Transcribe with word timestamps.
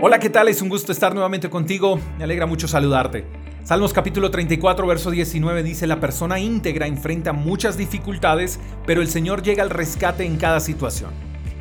Hola, 0.00 0.20
¿qué 0.20 0.30
tal? 0.30 0.46
Es 0.46 0.62
un 0.62 0.68
gusto 0.68 0.92
estar 0.92 1.12
nuevamente 1.12 1.50
contigo. 1.50 1.98
Me 2.18 2.22
alegra 2.22 2.46
mucho 2.46 2.68
saludarte. 2.68 3.24
Salmos 3.64 3.92
capítulo 3.92 4.30
34, 4.30 4.86
verso 4.86 5.10
19 5.10 5.64
dice, 5.64 5.88
la 5.88 5.98
persona 5.98 6.38
íntegra 6.38 6.86
enfrenta 6.86 7.32
muchas 7.32 7.76
dificultades, 7.76 8.60
pero 8.86 9.02
el 9.02 9.08
Señor 9.08 9.42
llega 9.42 9.64
al 9.64 9.70
rescate 9.70 10.24
en 10.24 10.36
cada 10.36 10.60
situación. 10.60 11.10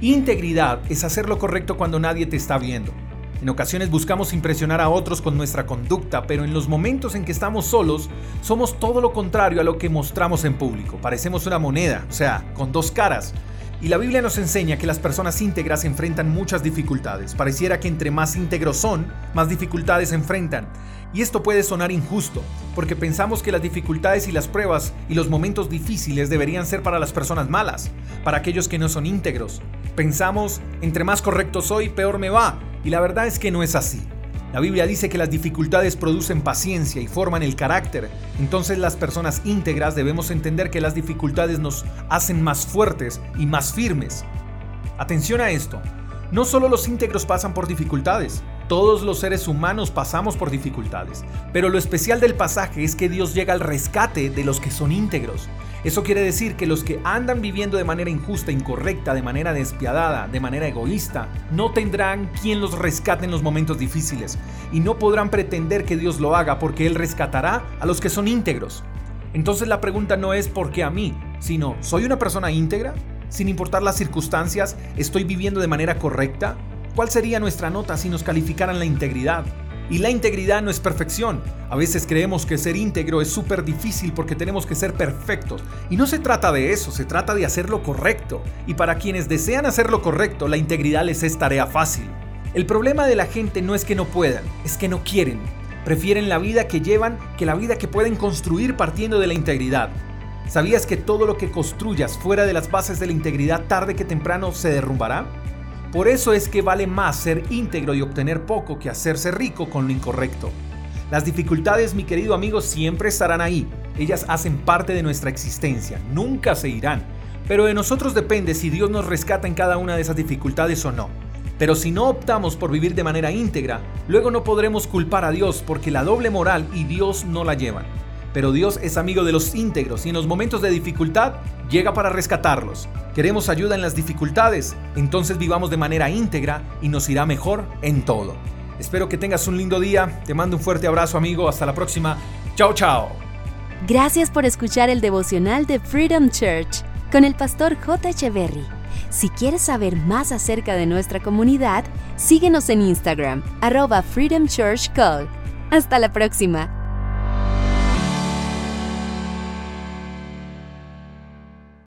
Integridad 0.01 0.79
es 0.87 1.03
hacer 1.03 1.27
lo 1.27 1.39
correcto 1.39 1.77
cuando 1.77 1.99
nadie 1.99 2.27
te 2.27 2.35
está 2.35 2.59
viendo. 2.59 2.93
En 3.41 3.49
ocasiones 3.49 3.89
buscamos 3.89 4.31
impresionar 4.33 4.81
a 4.81 4.89
otros 4.89 5.19
con 5.19 5.35
nuestra 5.35 5.65
conducta, 5.65 6.27
pero 6.27 6.43
en 6.43 6.53
los 6.53 6.67
momentos 6.67 7.15
en 7.15 7.25
que 7.25 7.31
estamos 7.31 7.65
solos, 7.65 8.07
somos 8.41 8.79
todo 8.79 9.01
lo 9.01 9.13
contrario 9.13 9.61
a 9.61 9.63
lo 9.63 9.79
que 9.79 9.89
mostramos 9.89 10.45
en 10.45 10.53
público. 10.53 10.97
Parecemos 11.01 11.47
una 11.47 11.57
moneda, 11.57 12.05
o 12.07 12.13
sea, 12.13 12.45
con 12.53 12.71
dos 12.71 12.91
caras. 12.91 13.33
Y 13.79 13.89
la 13.89 13.97
Biblia 13.97 14.23
nos 14.23 14.39
enseña 14.39 14.79
que 14.79 14.87
las 14.87 14.97
personas 14.97 15.39
íntegras 15.39 15.85
enfrentan 15.85 16.31
muchas 16.31 16.63
dificultades. 16.63 17.35
Pareciera 17.35 17.79
que 17.79 17.87
entre 17.87 18.09
más 18.09 18.35
íntegros 18.35 18.77
son, 18.77 19.05
más 19.35 19.49
dificultades 19.49 20.13
enfrentan. 20.13 20.67
Y 21.13 21.21
esto 21.21 21.43
puede 21.43 21.61
sonar 21.61 21.91
injusto, 21.91 22.41
porque 22.73 22.95
pensamos 22.95 23.43
que 23.43 23.51
las 23.51 23.61
dificultades 23.61 24.27
y 24.27 24.31
las 24.31 24.47
pruebas 24.47 24.93
y 25.09 25.13
los 25.13 25.29
momentos 25.29 25.69
difíciles 25.69 26.29
deberían 26.29 26.65
ser 26.65 26.81
para 26.81 26.97
las 26.97 27.13
personas 27.13 27.49
malas, 27.49 27.91
para 28.23 28.37
aquellos 28.37 28.67
que 28.67 28.79
no 28.79 28.89
son 28.89 29.05
íntegros. 29.05 29.61
Pensamos, 29.95 30.59
entre 30.81 31.03
más 31.03 31.21
correcto 31.21 31.61
soy, 31.61 31.89
peor 31.89 32.17
me 32.17 32.29
va. 32.29 32.59
Y 32.83 32.89
la 32.89 32.99
verdad 32.99 33.27
es 33.27 33.37
que 33.37 33.51
no 33.51 33.61
es 33.61 33.75
así. 33.75 34.01
La 34.53 34.61
Biblia 34.61 34.87
dice 34.87 35.09
que 35.09 35.17
las 35.17 35.29
dificultades 35.29 35.97
producen 35.97 36.41
paciencia 36.41 37.01
y 37.01 37.07
forman 37.07 37.43
el 37.43 37.55
carácter. 37.55 38.09
Entonces 38.39 38.77
las 38.77 38.95
personas 38.95 39.41
íntegras 39.43 39.93
debemos 39.93 40.31
entender 40.31 40.69
que 40.69 40.79
las 40.79 40.95
dificultades 40.95 41.59
nos 41.59 41.85
hacen 42.09 42.41
más 42.41 42.65
fuertes 42.65 43.19
y 43.37 43.45
más 43.45 43.73
firmes. 43.73 44.23
Atención 44.97 45.41
a 45.41 45.51
esto. 45.51 45.81
No 46.31 46.45
solo 46.45 46.69
los 46.69 46.87
íntegros 46.87 47.25
pasan 47.25 47.53
por 47.53 47.67
dificultades, 47.67 48.41
todos 48.67 49.01
los 49.01 49.19
seres 49.19 49.47
humanos 49.47 49.91
pasamos 49.91 50.35
por 50.35 50.49
dificultades, 50.49 51.23
pero 51.53 51.69
lo 51.69 51.77
especial 51.77 52.19
del 52.19 52.35
pasaje 52.35 52.83
es 52.83 52.95
que 52.95 53.07
Dios 53.07 53.33
llega 53.33 53.53
al 53.53 53.61
rescate 53.61 54.29
de 54.29 54.43
los 54.43 54.59
que 54.59 54.71
son 54.71 54.91
íntegros. 54.91 55.47
Eso 55.83 56.03
quiere 56.03 56.21
decir 56.21 56.55
que 56.55 56.65
los 56.65 56.83
que 56.83 56.99
andan 57.03 57.41
viviendo 57.41 57.77
de 57.77 57.83
manera 57.83 58.09
injusta, 58.09 58.51
incorrecta, 58.51 59.13
de 59.13 59.21
manera 59.21 59.53
despiadada, 59.53 60.27
de 60.27 60.39
manera 60.39 60.67
egoísta, 60.67 61.27
no 61.51 61.71
tendrán 61.71 62.31
quien 62.41 62.61
los 62.61 62.77
rescate 62.77 63.25
en 63.25 63.31
los 63.31 63.43
momentos 63.43 63.77
difíciles 63.77 64.39
y 64.71 64.79
no 64.79 64.97
podrán 64.97 65.29
pretender 65.29 65.85
que 65.85 65.95
Dios 65.95 66.19
lo 66.19 66.35
haga 66.35 66.57
porque 66.57 66.87
Él 66.87 66.95
rescatará 66.95 67.63
a 67.79 67.85
los 67.85 68.01
que 68.01 68.09
son 68.09 68.27
íntegros. 68.27 68.83
Entonces 69.33 69.67
la 69.67 69.79
pregunta 69.79 70.17
no 70.17 70.33
es 70.33 70.47
por 70.47 70.71
qué 70.71 70.83
a 70.83 70.89
mí, 70.89 71.13
sino 71.39 71.75
¿soy 71.81 72.05
una 72.05 72.17
persona 72.17 72.51
íntegra? 72.51 72.95
Sin 73.29 73.47
importar 73.47 73.83
las 73.83 73.97
circunstancias, 73.97 74.77
¿estoy 74.95 75.25
viviendo 75.25 75.59
de 75.59 75.67
manera 75.67 75.99
correcta? 75.99 76.57
¿Cuál 76.95 77.09
sería 77.09 77.39
nuestra 77.39 77.69
nota 77.69 77.97
si 77.97 78.09
nos 78.09 78.23
calificaran 78.23 78.79
la 78.79 78.85
integridad? 78.85 79.45
Y 79.89 79.99
la 79.99 80.09
integridad 80.09 80.61
no 80.61 80.69
es 80.69 80.79
perfección. 80.79 81.41
A 81.69 81.75
veces 81.75 82.05
creemos 82.07 82.45
que 82.45 82.57
ser 82.57 82.75
íntegro 82.75 83.21
es 83.21 83.29
súper 83.29 83.63
difícil 83.63 84.13
porque 84.13 84.35
tenemos 84.35 84.65
que 84.65 84.75
ser 84.75 84.93
perfectos. 84.93 85.63
Y 85.89 85.95
no 85.95 86.07
se 86.07 86.19
trata 86.19 86.51
de 86.51 86.73
eso, 86.73 86.91
se 86.91 87.05
trata 87.05 87.33
de 87.33 87.45
hacer 87.45 87.69
lo 87.69 87.83
correcto. 87.83 88.41
Y 88.65 88.73
para 88.73 88.95
quienes 88.95 89.29
desean 89.29 89.65
hacer 89.65 89.89
lo 89.89 90.01
correcto, 90.01 90.47
la 90.47 90.57
integridad 90.57 91.05
les 91.05 91.23
es 91.23 91.37
tarea 91.37 91.67
fácil. 91.67 92.05
El 92.53 92.65
problema 92.65 93.07
de 93.07 93.15
la 93.15 93.25
gente 93.25 93.61
no 93.61 93.75
es 93.75 93.85
que 93.85 93.95
no 93.95 94.05
puedan, 94.05 94.43
es 94.65 94.77
que 94.77 94.89
no 94.89 95.03
quieren. 95.03 95.39
Prefieren 95.85 96.27
la 96.27 96.37
vida 96.37 96.67
que 96.67 96.81
llevan 96.81 97.17
que 97.37 97.45
la 97.45 97.55
vida 97.55 97.77
que 97.77 97.87
pueden 97.87 98.15
construir 98.15 98.75
partiendo 98.75 99.19
de 99.19 99.27
la 99.27 99.33
integridad. 99.33 99.89
¿Sabías 100.49 100.85
que 100.85 100.97
todo 100.97 101.25
lo 101.25 101.37
que 101.37 101.51
construyas 101.51 102.17
fuera 102.17 102.45
de 102.45 102.53
las 102.53 102.71
bases 102.71 102.99
de 102.99 103.05
la 103.05 103.11
integridad 103.11 103.65
tarde 103.67 103.95
que 103.95 104.05
temprano 104.05 104.51
se 104.51 104.69
derrumbará? 104.69 105.25
Por 105.97 106.07
eso 106.07 106.31
es 106.33 106.47
que 106.47 106.61
vale 106.61 106.85
más 106.85 107.15
ser 107.15 107.43
íntegro 107.49 107.95
y 107.95 108.03
obtener 108.03 108.45
poco 108.45 108.77
que 108.77 108.87
hacerse 108.87 109.31
rico 109.31 109.67
con 109.67 109.87
lo 109.87 109.91
incorrecto. 109.91 110.51
Las 111.09 111.25
dificultades, 111.25 111.95
mi 111.95 112.03
querido 112.03 112.35
amigo, 112.35 112.61
siempre 112.61 113.09
estarán 113.09 113.41
ahí. 113.41 113.67
Ellas 113.97 114.23
hacen 114.29 114.57
parte 114.57 114.93
de 114.93 115.01
nuestra 115.01 115.31
existencia, 115.31 115.99
nunca 116.13 116.53
se 116.53 116.69
irán. 116.69 117.01
Pero 117.47 117.65
de 117.65 117.73
nosotros 117.73 118.13
depende 118.13 118.53
si 118.53 118.69
Dios 118.69 118.91
nos 118.91 119.07
rescata 119.07 119.47
en 119.47 119.55
cada 119.55 119.77
una 119.77 119.95
de 119.95 120.03
esas 120.03 120.15
dificultades 120.15 120.85
o 120.85 120.91
no. 120.91 121.09
Pero 121.57 121.73
si 121.73 121.89
no 121.89 122.09
optamos 122.09 122.55
por 122.55 122.69
vivir 122.69 122.93
de 122.93 123.03
manera 123.03 123.31
íntegra, 123.31 123.81
luego 124.07 124.29
no 124.29 124.43
podremos 124.43 124.85
culpar 124.85 125.25
a 125.25 125.31
Dios 125.31 125.63
porque 125.65 125.89
la 125.89 126.03
doble 126.03 126.29
moral 126.29 126.67
y 126.75 126.83
Dios 126.83 127.25
no 127.25 127.43
la 127.43 127.55
llevan. 127.55 127.87
Pero 128.37 128.51
Dios 128.51 128.79
es 128.83 128.97
amigo 128.97 129.23
de 129.23 129.31
los 129.31 129.55
íntegros 129.55 130.05
y 130.05 130.09
en 130.09 130.15
los 130.15 130.27
momentos 130.27 130.61
de 130.61 130.69
dificultad 130.69 131.37
llega 131.71 131.95
para 131.95 132.11
rescatarlos. 132.11 132.87
¿Queremos 133.15 133.49
ayuda 133.49 133.73
en 133.73 133.81
las 133.81 133.95
dificultades? 133.95 134.75
Entonces 134.95 135.39
vivamos 135.39 135.71
de 135.71 135.77
manera 135.77 136.11
íntegra 136.11 136.61
y 136.79 136.87
nos 136.87 137.09
irá 137.09 137.25
mejor 137.25 137.63
en 137.81 138.05
todo. 138.05 138.35
Espero 138.77 139.09
que 139.09 139.17
tengas 139.17 139.47
un 139.47 139.57
lindo 139.57 139.79
día. 139.79 140.21
Te 140.23 140.35
mando 140.35 140.57
un 140.57 140.61
fuerte 140.61 140.85
abrazo 140.85 141.17
amigo. 141.17 141.49
Hasta 141.49 141.65
la 141.65 141.73
próxima. 141.73 142.15
Chao, 142.53 142.75
chao. 142.75 143.09
Gracias 143.87 144.29
por 144.29 144.45
escuchar 144.45 144.91
el 144.91 145.01
devocional 145.01 145.65
de 145.65 145.79
Freedom 145.79 146.29
Church 146.29 146.83
con 147.11 147.23
el 147.23 147.33
pastor 147.33 147.75
J. 147.83 148.09
Echeverry. 148.09 148.67
Si 149.09 149.29
quieres 149.29 149.63
saber 149.63 149.95
más 149.95 150.31
acerca 150.31 150.75
de 150.75 150.85
nuestra 150.85 151.23
comunidad, 151.23 151.85
síguenos 152.17 152.69
en 152.69 152.83
Instagram, 152.83 153.41
arroba 153.61 154.03
Freedom 154.03 154.45
Church 154.47 154.93
Call. 154.93 155.27
Hasta 155.71 155.97
la 155.97 156.13
próxima. 156.13 156.76